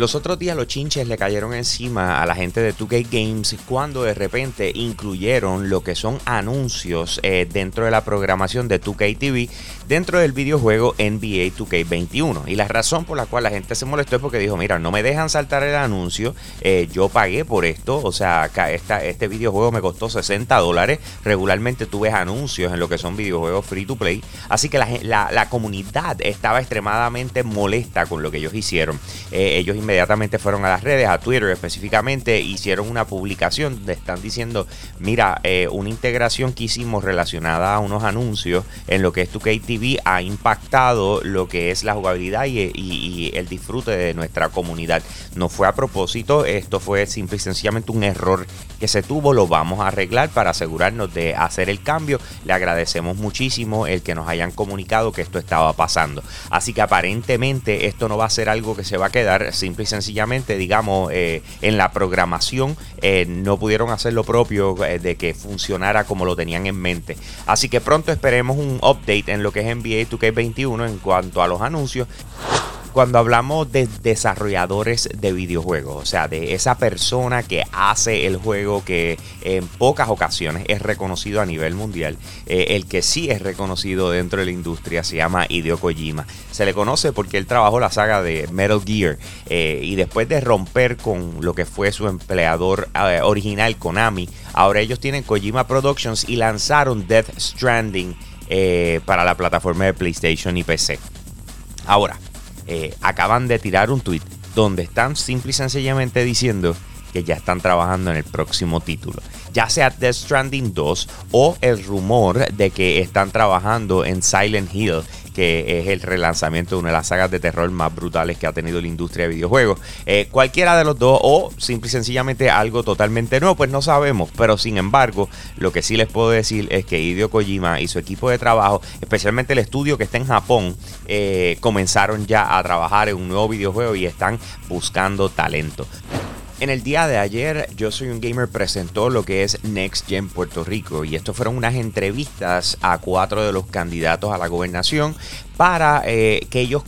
[0.00, 4.02] Los otros días los chinches le cayeron encima a la gente de 2K Games cuando
[4.02, 9.50] de repente incluyeron lo que son anuncios eh, dentro de la programación de 2K TV
[9.90, 12.44] dentro del videojuego NBA 2K21.
[12.46, 14.90] Y la razón por la cual la gente se molestó es porque dijo, mira, no
[14.90, 19.70] me dejan saltar el anuncio, eh, yo pagué por esto, o sea, esta, este videojuego
[19.70, 23.96] me costó 60 dólares, regularmente tú ves anuncios en lo que son videojuegos free to
[23.96, 28.98] play, así que la, la, comunidad estaba extremadamente molesta con lo que ellos hicieron.
[29.32, 34.22] Eh, ellos inmediatamente fueron a las redes, a Twitter específicamente, hicieron una publicación donde están
[34.22, 34.68] diciendo,
[35.00, 39.60] mira, eh, una integración que hicimos relacionada a unos anuncios en lo que es 2K
[39.60, 45.02] TV ha impactado lo que es la jugabilidad y, el disfrute de nuestra comunidad.
[45.34, 48.46] No fue a propósito, esto fue simple y sencillamente un error
[48.78, 52.20] que se tuvo, lo vamos a arreglar para asegurarnos de hacer el cambio.
[52.44, 56.22] Le agradecemos muchísimo el que nos hayan comunicado que esto estaba pasando.
[56.50, 59.86] Así que aparentemente esto no va a ser algo que se va a quedar y
[59.86, 65.34] sencillamente, digamos, eh, en la programación eh, no pudieron hacer lo propio eh, de que
[65.34, 67.16] funcionara como lo tenían en mente.
[67.46, 71.48] Así que pronto esperemos un update en lo que es NBA 2K21 en cuanto a
[71.48, 72.08] los anuncios
[72.92, 78.84] cuando hablamos de desarrolladores de videojuegos, o sea, de esa persona que hace el juego
[78.84, 84.10] que en pocas ocasiones es reconocido a nivel mundial, eh, el que sí es reconocido
[84.10, 86.26] dentro de la industria se llama Hideo Kojima.
[86.50, 90.40] Se le conoce porque él trabajó la saga de Metal Gear eh, y después de
[90.40, 96.28] romper con lo que fue su empleador eh, original Konami, ahora ellos tienen Kojima Productions
[96.28, 98.16] y lanzaron Death Stranding
[99.06, 100.98] para la plataforma de PlayStation y PC.
[101.86, 102.18] Ahora,
[102.66, 104.22] eh, acaban de tirar un tweet
[104.54, 106.74] donde están simple y sencillamente diciendo
[107.12, 109.20] que ya están trabajando en el próximo título.
[109.52, 115.02] Ya sea Death Stranding 2 o el rumor de que están trabajando en Silent Hill,
[115.34, 118.52] que es el relanzamiento de una de las sagas de terror más brutales que ha
[118.52, 119.80] tenido la industria de videojuegos.
[120.06, 124.30] Eh, cualquiera de los dos o simple y sencillamente algo totalmente nuevo, pues no sabemos.
[124.36, 127.98] Pero sin embargo, lo que sí les puedo decir es que Hideo Kojima y su
[127.98, 130.76] equipo de trabajo, especialmente el estudio que está en Japón,
[131.06, 135.86] eh, comenzaron ya a trabajar en un nuevo videojuego y están buscando talento.
[136.60, 140.28] En el día de ayer, Yo Soy un Gamer presentó lo que es Next Gen
[140.28, 145.16] Puerto Rico y esto fueron unas entrevistas a cuatro de los candidatos a la gobernación
[145.56, 146.82] para eh, que ellos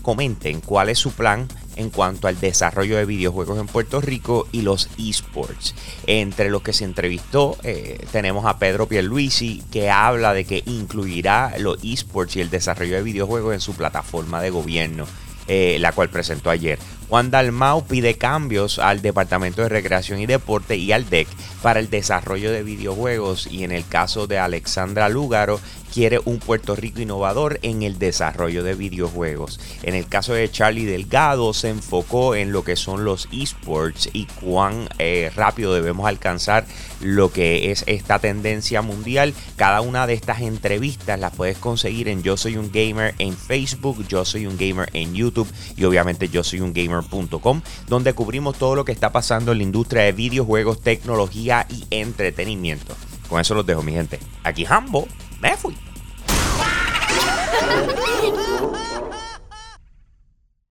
[0.00, 1.46] comenten cuál es su plan
[1.76, 5.74] en cuanto al desarrollo de videojuegos en Puerto Rico y los esports.
[6.06, 11.52] Entre los que se entrevistó eh, tenemos a Pedro Pierluisi que habla de que incluirá
[11.58, 15.04] los esports y el desarrollo de videojuegos en su plataforma de gobierno.
[15.50, 16.78] Eh, la cual presentó ayer.
[17.08, 21.26] Juan Dalmau pide cambios al Departamento de Recreación y Deporte y al DEC
[21.62, 25.58] para el desarrollo de videojuegos y en el caso de Alexandra Lúgaro
[25.92, 29.58] quiere un Puerto Rico innovador en el desarrollo de videojuegos.
[29.82, 34.26] En el caso de Charlie Delgado se enfocó en lo que son los esports y
[34.26, 36.66] cuán eh, rápido debemos alcanzar
[37.00, 39.34] lo que es esta tendencia mundial.
[39.56, 44.06] Cada una de estas entrevistas las puedes conseguir en Yo Soy un Gamer en Facebook,
[44.06, 46.72] Yo Soy un Gamer en YouTube y obviamente Yo Soy un
[47.02, 51.84] Gamer.com, donde cubrimos todo lo que está pasando en la industria de videojuegos, tecnología y
[51.90, 52.94] entretenimiento.
[53.28, 54.18] Con eso los dejo, mi gente.
[54.42, 55.06] Aquí Hambo
[55.40, 55.76] me fui.